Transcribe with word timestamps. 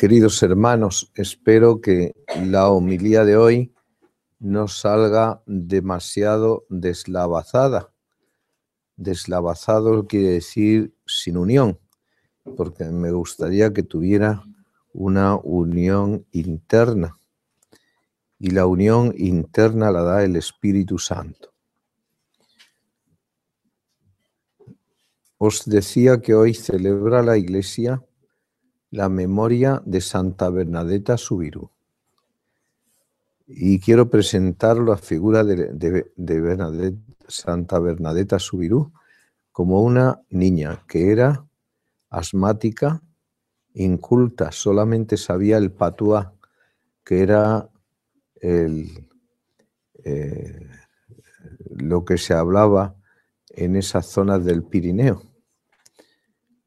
Queridos 0.00 0.42
hermanos, 0.42 1.12
espero 1.14 1.82
que 1.82 2.14
la 2.46 2.70
homilía 2.70 3.26
de 3.26 3.36
hoy 3.36 3.74
no 4.38 4.66
salga 4.66 5.42
demasiado 5.44 6.64
deslavazada. 6.70 7.92
Deslavazado 8.96 10.06
quiere 10.06 10.30
decir 10.30 10.94
sin 11.04 11.36
unión, 11.36 11.78
porque 12.56 12.86
me 12.86 13.10
gustaría 13.10 13.74
que 13.74 13.82
tuviera 13.82 14.42
una 14.94 15.36
unión 15.36 16.24
interna. 16.32 17.18
Y 18.38 18.52
la 18.52 18.64
unión 18.64 19.12
interna 19.18 19.90
la 19.90 20.00
da 20.02 20.24
el 20.24 20.36
Espíritu 20.36 20.98
Santo. 20.98 21.52
Os 25.36 25.66
decía 25.66 26.22
que 26.22 26.32
hoy 26.32 26.54
celebra 26.54 27.22
la 27.22 27.36
Iglesia 27.36 28.02
la 28.90 29.08
memoria 29.08 29.82
de 29.84 30.00
Santa 30.00 30.50
Bernadetta 30.50 31.16
Subirú. 31.16 31.70
Y 33.46 33.80
quiero 33.80 34.10
presentar 34.10 34.78
la 34.78 34.96
figura 34.96 35.44
de, 35.44 36.96
Santa 37.28 37.78
Bernadetta 37.78 38.38
Subirú 38.38 38.92
como 39.52 39.82
una 39.82 40.20
niña 40.30 40.84
que 40.88 41.12
era 41.12 41.44
asmática, 42.08 43.02
inculta, 43.74 44.50
solamente 44.50 45.16
sabía 45.16 45.58
el 45.58 45.70
patuá, 45.70 46.34
que 47.04 47.22
era 47.22 47.68
eh, 48.40 48.88
lo 51.76 52.04
que 52.04 52.18
se 52.18 52.34
hablaba 52.34 52.96
en 53.48 53.76
esas 53.76 54.06
zonas 54.06 54.44
del 54.44 54.64
Pirineo, 54.64 55.22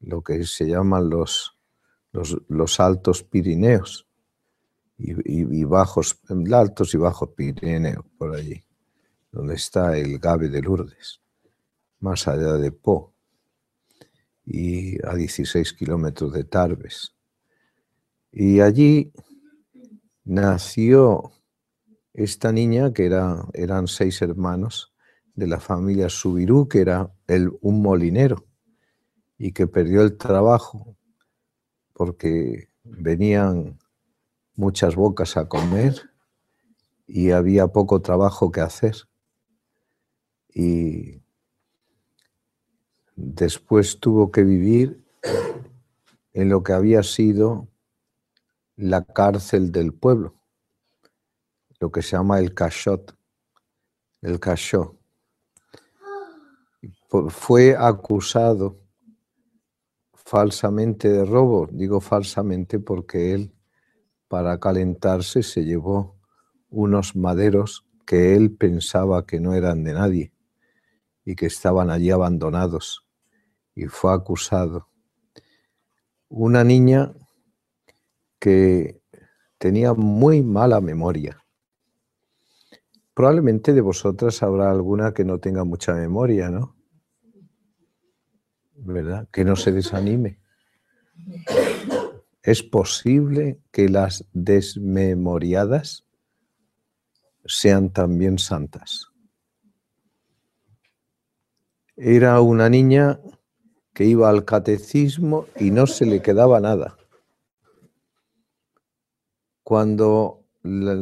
lo 0.00 0.22
que 0.22 0.44
se 0.44 0.66
llaman 0.66 1.10
los 1.10 1.53
los, 2.48 2.80
altos 2.80 3.24
Pirineos 3.24 4.06
y, 4.96 5.64
bajos, 5.64 6.20
altos 6.52 6.94
y 6.94 6.96
bajos 6.96 7.30
Pirineos, 7.30 8.04
por 8.16 8.34
allí, 8.34 8.62
donde 9.32 9.54
está 9.54 9.98
el 9.98 10.18
Gabe 10.18 10.48
de 10.48 10.62
Lourdes, 10.62 11.20
más 11.98 12.28
allá 12.28 12.52
de 12.52 12.70
Po, 12.70 13.12
y 14.46 15.04
a 15.04 15.14
16 15.14 15.72
kilómetros 15.72 16.32
de 16.32 16.44
Tarbes. 16.44 17.14
Y 18.30 18.60
allí 18.60 19.12
nació 20.24 21.32
esta 22.12 22.52
niña, 22.52 22.92
que 22.92 23.06
era, 23.06 23.44
eran 23.54 23.88
seis 23.88 24.22
hermanos 24.22 24.92
de 25.34 25.48
la 25.48 25.58
familia 25.58 26.08
Subirú, 26.08 26.68
que 26.68 26.80
era 26.80 27.12
el, 27.26 27.50
un 27.60 27.82
molinero, 27.82 28.44
y 29.36 29.50
que 29.50 29.66
perdió 29.66 30.02
el 30.02 30.16
trabajo 30.16 30.96
porque 31.94 32.68
venían 32.82 33.78
muchas 34.54 34.94
bocas 34.94 35.36
a 35.36 35.48
comer 35.48 36.10
y 37.06 37.30
había 37.30 37.68
poco 37.68 38.02
trabajo 38.02 38.52
que 38.52 38.60
hacer. 38.60 38.96
Y 40.52 41.22
después 43.16 43.98
tuvo 43.98 44.30
que 44.30 44.42
vivir 44.42 45.02
en 46.32 46.48
lo 46.48 46.62
que 46.62 46.72
había 46.72 47.02
sido 47.02 47.68
la 48.76 49.04
cárcel 49.04 49.70
del 49.70 49.94
pueblo, 49.94 50.34
lo 51.78 51.92
que 51.92 52.02
se 52.02 52.16
llama 52.16 52.40
el 52.40 52.54
cachot, 52.54 53.16
el 54.20 54.40
cachot. 54.40 54.98
Fue 57.28 57.76
acusado 57.76 58.83
falsamente 60.24 61.08
de 61.08 61.24
robo. 61.24 61.68
Digo 61.70 62.00
falsamente 62.00 62.78
porque 62.78 63.34
él, 63.34 63.54
para 64.28 64.58
calentarse, 64.58 65.42
se 65.42 65.64
llevó 65.64 66.18
unos 66.68 67.14
maderos 67.14 67.86
que 68.06 68.34
él 68.34 68.56
pensaba 68.56 69.26
que 69.26 69.40
no 69.40 69.54
eran 69.54 69.84
de 69.84 69.94
nadie 69.94 70.32
y 71.24 71.36
que 71.36 71.46
estaban 71.46 71.90
allí 71.90 72.10
abandonados 72.10 73.06
y 73.74 73.86
fue 73.86 74.12
acusado. 74.12 74.88
Una 76.28 76.64
niña 76.64 77.12
que 78.38 79.00
tenía 79.58 79.94
muy 79.94 80.42
mala 80.42 80.80
memoria. 80.80 81.38
Probablemente 83.14 83.72
de 83.72 83.80
vosotras 83.80 84.42
habrá 84.42 84.70
alguna 84.70 85.14
que 85.14 85.24
no 85.24 85.38
tenga 85.38 85.64
mucha 85.64 85.94
memoria, 85.94 86.50
¿no? 86.50 86.73
¿Verdad? 88.76 89.28
Que 89.30 89.44
no 89.44 89.56
se 89.56 89.72
desanime. 89.72 90.38
Es 92.42 92.62
posible 92.62 93.60
que 93.70 93.88
las 93.88 94.26
desmemoriadas 94.32 96.04
sean 97.46 97.90
también 97.90 98.38
santas. 98.38 99.08
Era 101.96 102.40
una 102.40 102.68
niña 102.68 103.20
que 103.92 104.04
iba 104.04 104.28
al 104.28 104.44
catecismo 104.44 105.46
y 105.58 105.70
no 105.70 105.86
se 105.86 106.04
le 106.06 106.20
quedaba 106.20 106.60
nada. 106.60 106.96
Cuando 109.62 110.44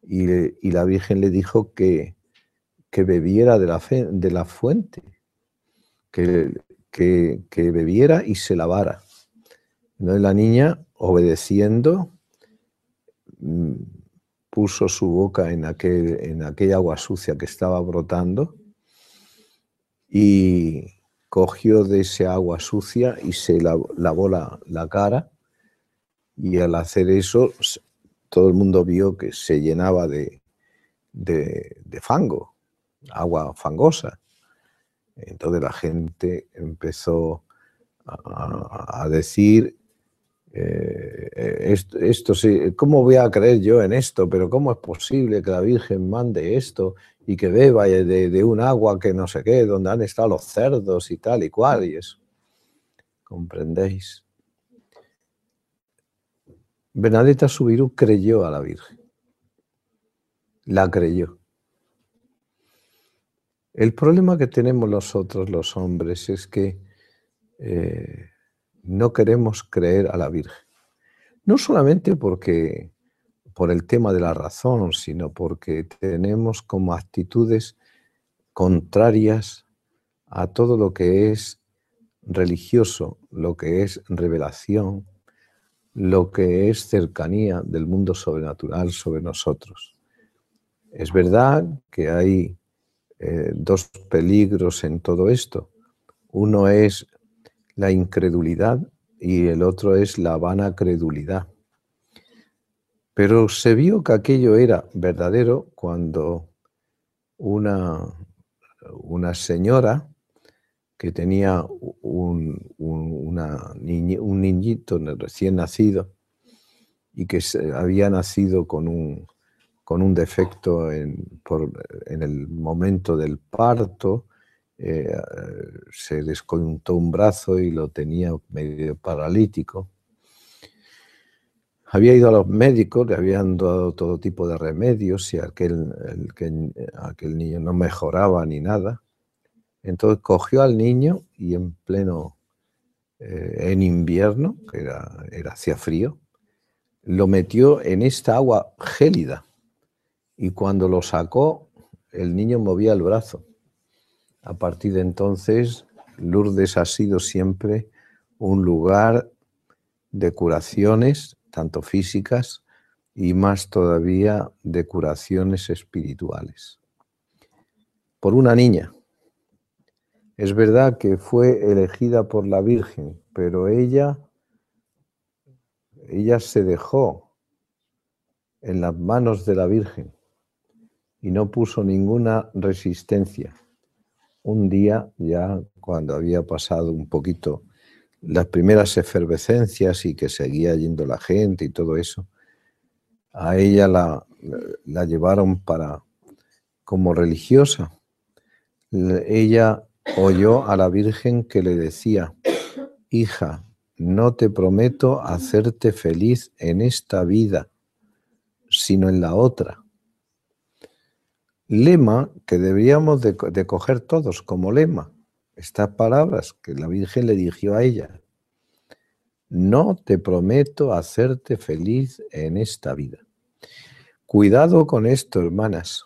y, 0.02 0.70
la 0.70 0.84
Virgen 0.84 1.20
le 1.20 1.30
dijo 1.30 1.72
que, 1.72 2.16
que 2.90 3.02
bebiera 3.02 3.58
de 3.58 3.66
la, 3.66 3.82
de 3.90 4.30
la 4.30 4.44
fuente, 4.44 5.02
que, 6.10 6.52
que, 6.90 7.70
bebiera 7.70 8.24
y 8.24 8.36
se 8.36 8.56
lavara. 8.56 9.02
La 9.98 10.34
niña, 10.34 10.84
obedeciendo, 10.94 12.12
mm, 13.38 13.74
puso 14.50 14.88
su 14.88 15.08
boca 15.08 15.52
en, 15.52 15.64
aquel, 15.64 16.18
en 16.20 16.42
aquella 16.42 16.76
agua 16.76 16.96
sucia 16.96 17.36
que 17.36 17.46
estaba 17.46 17.80
brotando 17.80 18.56
y, 20.08 20.96
cogió 21.28 21.84
de 21.84 22.00
ese 22.00 22.26
agua 22.26 22.60
sucia 22.60 23.16
y 23.22 23.34
se 23.34 23.60
lavó 23.60 24.28
la, 24.28 24.88
cara 24.88 25.30
y 26.34 26.56
al 26.58 26.74
hacer 26.76 27.10
eso 27.10 27.52
todo 28.30 28.48
el 28.48 28.54
mundo 28.54 28.86
vio 28.86 29.18
que 29.18 29.32
se 29.32 29.60
llenaba 29.60 30.08
de, 30.08 30.40
de, 31.12 32.00
fango, 32.00 32.54
agua 33.10 33.52
fangosa. 33.54 34.18
Entonces 35.16 35.62
la 35.62 35.72
gente 35.72 36.48
empezó 36.54 37.44
a, 38.06 39.06
decir, 39.10 39.75
eh, 40.58 41.74
esto, 42.00 42.34
sí, 42.34 42.72
¿cómo 42.76 43.02
voy 43.02 43.16
a 43.16 43.30
creer 43.30 43.60
yo 43.60 43.82
en 43.82 43.92
esto? 43.92 44.28
Pero 44.28 44.48
¿cómo 44.48 44.72
es 44.72 44.78
posible 44.78 45.42
que 45.42 45.50
la 45.50 45.60
Virgen 45.60 46.08
mande 46.08 46.56
esto 46.56 46.94
y 47.26 47.36
que 47.36 47.48
beba 47.48 47.84
de, 47.86 48.44
un 48.44 48.60
agua 48.60 48.98
que 48.98 49.12
no 49.12 49.26
sé 49.26 49.42
qué, 49.42 49.66
donde 49.66 49.90
han 49.90 50.02
estado 50.02 50.28
los 50.28 50.44
cerdos 50.44 51.10
y 51.10 51.18
tal 51.18 51.42
y 51.42 51.50
cual, 51.50 51.84
y 51.84 51.96
eso. 51.96 52.18
¿Comprendéis? 53.24 54.24
Bernadetta 56.94 57.48
Subirú 57.48 57.94
creyó 57.94 58.46
a 58.46 58.50
la 58.50 58.60
Virgen. 58.60 59.00
La 60.64 60.90
creyó. 60.90 61.38
El 63.74 63.92
problema 63.92 64.38
que 64.38 64.46
tenemos 64.46 64.88
nosotros 64.88 65.50
los 65.50 65.76
hombres 65.76 66.30
es 66.30 66.46
que 66.46 66.78
eh, 67.58 68.30
no 68.86 69.12
queremos 69.12 69.62
creer 69.64 70.08
a 70.08 70.16
la 70.16 70.28
Virgen. 70.28 70.66
No 71.44 71.58
solamente 71.58 72.16
porque 72.16 72.90
por 73.54 73.70
el 73.70 73.86
tema 73.86 74.12
de 74.12 74.20
la 74.20 74.34
razón, 74.34 74.92
sino 74.92 75.32
porque 75.32 75.84
tenemos 75.84 76.62
como 76.62 76.92
actitudes 76.92 77.76
contrarias 78.52 79.64
a 80.26 80.48
todo 80.48 80.76
lo 80.76 80.92
que 80.92 81.30
es 81.30 81.60
religioso, 82.22 83.18
lo 83.30 83.56
que 83.56 83.82
es 83.82 84.02
revelación, 84.08 85.06
lo 85.94 86.30
que 86.30 86.68
es 86.68 86.86
cercanía 86.88 87.62
del 87.64 87.86
mundo 87.86 88.14
sobrenatural 88.14 88.90
sobre 88.90 89.22
nosotros. 89.22 89.94
Es 90.92 91.12
verdad 91.12 91.64
que 91.90 92.10
hay 92.10 92.58
eh, 93.18 93.52
dos 93.54 93.88
peligros 94.10 94.84
en 94.84 95.00
todo 95.00 95.30
esto. 95.30 95.70
Uno 96.28 96.68
es 96.68 97.06
la 97.76 97.90
incredulidad 97.90 98.80
y 99.18 99.46
el 99.46 99.62
otro 99.62 99.96
es 99.96 100.18
la 100.18 100.36
vana 100.36 100.74
credulidad. 100.74 101.46
Pero 103.14 103.48
se 103.48 103.74
vio 103.74 104.02
que 104.02 104.12
aquello 104.12 104.56
era 104.56 104.84
verdadero 104.92 105.70
cuando 105.74 106.50
una, 107.38 108.00
una 108.92 109.34
señora 109.34 110.08
que 110.98 111.12
tenía 111.12 111.64
un, 112.02 112.74
un 112.78 114.40
niñito 114.40 114.98
recién 114.98 115.56
nacido 115.56 116.12
y 117.14 117.26
que 117.26 117.40
había 117.74 118.10
nacido 118.10 118.66
con 118.66 118.88
un, 118.88 119.26
con 119.82 120.02
un 120.02 120.14
defecto 120.14 120.90
en, 120.90 121.40
en 122.06 122.22
el 122.22 122.48
momento 122.48 123.16
del 123.16 123.38
parto, 123.38 124.26
eh, 124.78 125.10
se 125.90 126.22
descontó 126.22 126.94
un 126.94 127.10
brazo 127.10 127.58
y 127.58 127.70
lo 127.70 127.88
tenía 127.88 128.32
medio 128.50 128.96
paralítico. 128.96 129.88
Había 131.86 132.14
ido 132.14 132.28
a 132.28 132.32
los 132.32 132.46
médicos, 132.46 133.06
le 133.06 133.14
habían 133.14 133.56
dado 133.56 133.92
todo 133.94 134.18
tipo 134.18 134.46
de 134.48 134.58
remedios 134.58 135.32
y 135.32 135.38
aquel, 135.38 135.94
el, 136.08 136.72
aquel 136.94 137.38
niño 137.38 137.60
no 137.60 137.72
mejoraba 137.72 138.44
ni 138.44 138.60
nada. 138.60 139.02
Entonces 139.82 140.18
cogió 140.20 140.62
al 140.62 140.76
niño 140.76 141.22
y 141.38 141.54
en 141.54 141.74
pleno, 141.84 142.36
eh, 143.20 143.70
en 143.70 143.82
invierno, 143.82 144.56
que 144.70 144.80
era, 144.80 145.24
era, 145.30 145.52
hacía 145.52 145.76
frío, 145.76 146.18
lo 147.04 147.28
metió 147.28 147.80
en 147.80 148.02
esta 148.02 148.34
agua 148.34 148.74
gélida. 148.80 149.44
Y 150.36 150.50
cuando 150.50 150.88
lo 150.88 151.02
sacó, 151.02 151.70
el 152.10 152.34
niño 152.34 152.58
movía 152.58 152.92
el 152.92 153.02
brazo. 153.02 153.45
A 154.46 154.54
partir 154.54 154.92
de 154.92 155.00
entonces, 155.00 155.86
Lourdes 156.18 156.76
ha 156.76 156.84
sido 156.84 157.18
siempre 157.18 157.90
un 158.38 158.64
lugar 158.64 159.28
de 160.12 160.30
curaciones, 160.30 161.36
tanto 161.50 161.82
físicas 161.82 162.62
y 163.12 163.34
más 163.34 163.70
todavía 163.70 164.52
de 164.62 164.86
curaciones 164.86 165.68
espirituales. 165.68 166.78
Por 168.20 168.34
una 168.34 168.54
niña, 168.54 168.92
es 170.36 170.54
verdad 170.54 170.96
que 170.96 171.18
fue 171.18 171.72
elegida 171.72 172.28
por 172.28 172.46
la 172.46 172.60
Virgen, 172.60 173.20
pero 173.34 173.66
ella, 173.66 174.16
ella 176.08 176.38
se 176.38 176.62
dejó 176.62 177.32
en 178.60 178.80
las 178.80 178.96
manos 178.96 179.44
de 179.44 179.56
la 179.56 179.66
Virgen 179.66 180.12
y 181.20 181.32
no 181.32 181.50
puso 181.50 181.82
ninguna 181.82 182.48
resistencia. 182.54 183.52
Un 184.46 184.68
día, 184.68 185.10
ya 185.18 185.60
cuando 185.80 186.14
había 186.14 186.44
pasado 186.44 186.92
un 186.92 187.08
poquito 187.08 187.64
las 188.20 188.46
primeras 188.46 188.96
efervescencias 188.96 190.06
y 190.06 190.14
que 190.14 190.28
seguía 190.28 190.76
yendo 190.76 191.04
la 191.04 191.18
gente 191.18 191.64
y 191.64 191.70
todo 191.70 191.96
eso, 191.96 192.28
a 193.32 193.56
ella 193.56 193.88
la, 193.88 194.24
llevaron 195.04 195.58
para 195.58 196.04
como 196.84 197.12
religiosa. 197.12 197.90
Ella 198.92 199.82
oyó 200.16 200.64
a 200.68 200.76
la 200.76 200.90
Virgen 200.90 201.42
que 201.42 201.60
le 201.60 201.74
decía, 201.74 202.32
hija, 203.10 203.64
no 203.96 204.34
te 204.34 204.48
prometo 204.48 205.22
hacerte 205.22 205.90
feliz 205.90 206.52
en 206.58 206.82
esta 206.82 207.24
vida, 207.24 207.68
sino 208.70 209.08
en 209.08 209.20
la 209.20 209.34
otra. 209.34 209.82
Lema 211.68 212.30
que 212.46 212.58
deberíamos 212.58 213.20
de, 213.22 213.36
coger 213.66 214.00
todos 214.00 214.42
como 214.42 214.70
lema. 214.70 215.12
Estas 215.56 215.88
palabras 215.94 216.52
que 216.52 216.74
la 216.74 216.86
Virgen 216.86 217.26
le 217.26 217.34
dirigió 217.34 217.74
a 217.74 217.82
ella. 217.82 218.20
No 219.48 219.96
te 219.96 220.18
prometo 220.18 220.92
hacerte 220.92 221.56
feliz 221.56 222.22
en 222.30 222.56
esta 222.56 222.94
vida. 222.94 223.18
Cuidado 224.26 224.86
con 224.86 225.06
esto, 225.06 225.40
hermanas. 225.40 226.04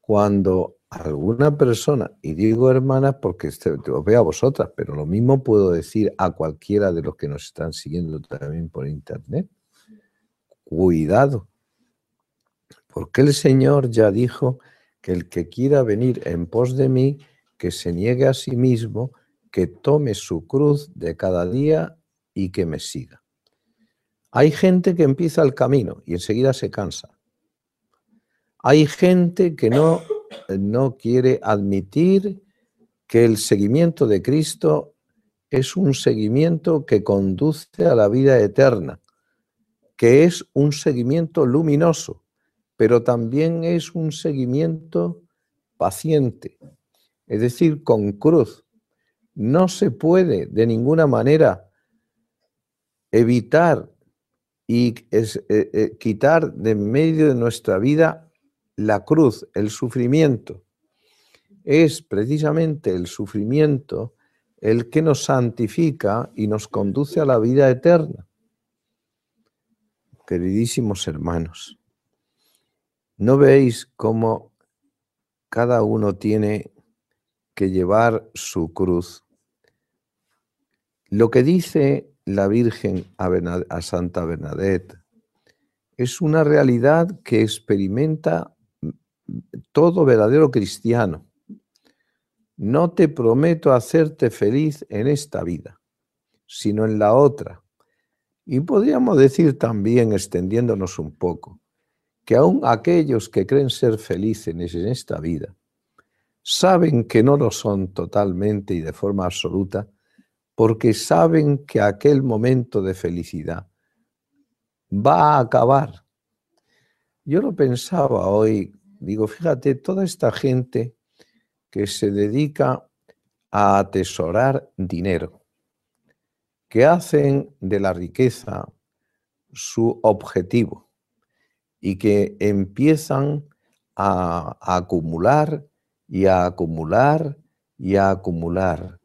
Cuando 0.00 0.76
alguna 0.90 1.56
persona, 1.56 2.10
y 2.22 2.34
digo 2.34 2.70
hermanas 2.70 3.16
porque 3.20 3.48
este, 3.48 3.70
os 3.70 4.04
veo 4.04 4.18
a 4.20 4.22
vosotras, 4.22 4.70
pero 4.76 4.94
lo 4.94 5.06
mismo 5.06 5.42
puedo 5.42 5.70
decir 5.70 6.12
a 6.18 6.30
cualquiera 6.30 6.92
de 6.92 7.02
los 7.02 7.16
que 7.16 7.28
nos 7.28 7.44
están 7.44 7.72
siguiendo 7.72 8.20
también 8.20 8.68
por 8.68 8.86
internet. 8.86 9.48
Cuidado, 10.64 11.48
porque 12.96 13.20
el 13.20 13.34
Señor 13.34 13.90
ya 13.90 14.10
dijo 14.10 14.58
que 15.02 15.12
el 15.12 15.28
que 15.28 15.50
quiera 15.50 15.82
venir 15.82 16.22
en 16.24 16.46
pos 16.46 16.78
de 16.78 16.88
mí, 16.88 17.18
que 17.58 17.70
se 17.70 17.92
niegue 17.92 18.26
a 18.26 18.32
sí 18.32 18.56
mismo, 18.56 19.12
que 19.52 19.66
tome 19.66 20.14
su 20.14 20.46
cruz 20.46 20.90
de 20.94 21.14
cada 21.14 21.44
día 21.44 21.98
y 22.32 22.52
que 22.52 22.64
me 22.64 22.80
siga. 22.80 23.22
Hay 24.30 24.50
gente 24.50 24.94
que 24.94 25.02
empieza 25.02 25.42
el 25.42 25.52
camino 25.52 26.02
y 26.06 26.14
enseguida 26.14 26.54
se 26.54 26.70
cansa. 26.70 27.10
Hay 28.60 28.86
gente 28.86 29.56
que 29.56 29.68
no 29.68 30.00
no 30.58 30.96
quiere 30.96 31.38
admitir 31.42 32.42
que 33.06 33.26
el 33.26 33.36
seguimiento 33.36 34.06
de 34.06 34.22
Cristo 34.22 34.94
es 35.50 35.76
un 35.76 35.92
seguimiento 35.92 36.86
que 36.86 37.04
conduce 37.04 37.84
a 37.84 37.94
la 37.94 38.08
vida 38.08 38.38
eterna, 38.40 39.00
que 39.98 40.24
es 40.24 40.46
un 40.54 40.72
seguimiento 40.72 41.44
luminoso, 41.44 42.22
pero 42.76 43.02
también 43.02 43.64
es 43.64 43.94
un 43.94 44.12
seguimiento 44.12 45.22
paciente, 45.76 46.58
es 47.26 47.40
decir, 47.40 47.82
con 47.82 48.12
cruz. 48.12 48.64
No 49.34 49.68
se 49.68 49.90
puede 49.90 50.46
de 50.46 50.66
ninguna 50.66 51.06
manera 51.06 51.68
evitar 53.10 53.90
y 54.66 54.94
eh, 55.10 55.26
eh, 55.48 55.96
quitar 55.98 56.52
de 56.52 56.74
medio 56.74 57.28
de 57.28 57.34
nuestra 57.34 57.78
vida 57.78 58.30
la 58.76 59.04
cruz, 59.04 59.46
el 59.54 59.70
sufrimiento, 59.70 60.64
es 61.64 62.02
precisamente 62.02 62.94
el 62.94 63.06
sufrimiento 63.06 64.14
el 64.58 64.88
que 64.88 65.02
nos 65.02 65.24
santifica 65.24 66.30
y 66.34 66.46
nos 66.46 66.68
conduce 66.68 67.20
a 67.20 67.24
la 67.24 67.38
vida 67.38 67.68
eterna. 67.68 68.26
Queridísimos 70.26 71.06
hermanos, 71.06 71.78
¿no 73.16 73.38
veis 73.38 73.86
cómo 73.96 74.52
cada 75.48 75.82
uno 75.82 76.16
tiene 76.16 76.72
que 77.54 77.70
llevar 77.70 78.30
su 78.34 78.72
cruz? 78.72 79.24
Lo 81.08 81.30
que 81.30 81.42
dice 81.42 82.10
la 82.24 82.48
Virgen 82.48 83.04
a, 83.16 83.80
Santa 83.80 84.24
Bernadette 84.24 84.98
es 85.96 86.20
una 86.20 86.44
realidad 86.44 87.20
que 87.22 87.40
experimenta 87.40 88.54
todo 89.72 90.04
verdadero 90.04 90.50
cristiano. 90.50 91.26
No 92.56 92.92
te 92.92 93.08
prometo 93.08 93.72
hacerte 93.72 94.30
feliz 94.30 94.84
en 94.88 95.06
esta 95.06 95.42
vida, 95.42 95.80
sino 96.46 96.84
en 96.84 96.98
la 96.98 97.14
otra. 97.14 97.62
Y 98.44 98.60
podríamos 98.60 99.16
decir 99.18 99.58
también, 99.58 100.12
extendiéndonos 100.12 100.98
un 100.98 101.14
poco, 101.14 101.60
que 102.26 102.36
aún 102.36 102.60
aquellos 102.64 103.30
que 103.30 103.46
creen 103.46 103.70
ser 103.70 103.96
felices 103.96 104.54
en 104.54 104.88
esta 104.88 105.18
vida, 105.18 105.56
saben 106.42 107.04
que 107.04 107.22
no 107.22 107.38
lo 107.38 107.50
son 107.50 107.94
totalmente 107.94 108.74
y 108.74 108.82
de 108.82 108.92
forma 108.92 109.24
absoluta, 109.24 109.88
porque 110.54 110.92
saben 110.92 111.64
que 111.64 111.80
aquel 111.80 112.22
momento 112.22 112.82
de 112.82 112.92
felicidad 112.92 113.66
va 114.90 115.36
a 115.36 115.40
acabar. 115.40 116.04
Yo 117.24 117.40
lo 117.40 117.54
pensaba 117.54 118.28
hoy 118.28 118.76
Digo, 118.98 119.26
fíjate, 119.26 119.74
toda 119.74 120.04
esta 120.04 120.32
gente 120.32 120.96
que 121.70 121.86
se 121.86 122.10
dedica 122.10 122.88
a 123.50 123.78
atesorar 123.78 124.70
dinero, 124.76 125.44
que 126.68 126.84
hacen 126.84 127.54
de 127.60 127.80
la 127.80 127.92
riqueza 127.92 128.66
su 129.52 130.00
objetivo 130.02 130.85
y 131.88 131.98
que 131.98 132.36
empiezan 132.40 133.44
a, 133.94 134.58
acumular 134.60 135.64
y 136.08 136.26
a 136.26 136.44
acumular 136.44 137.38
y 137.78 137.94
a 137.94 138.10
acumular. 138.10 138.98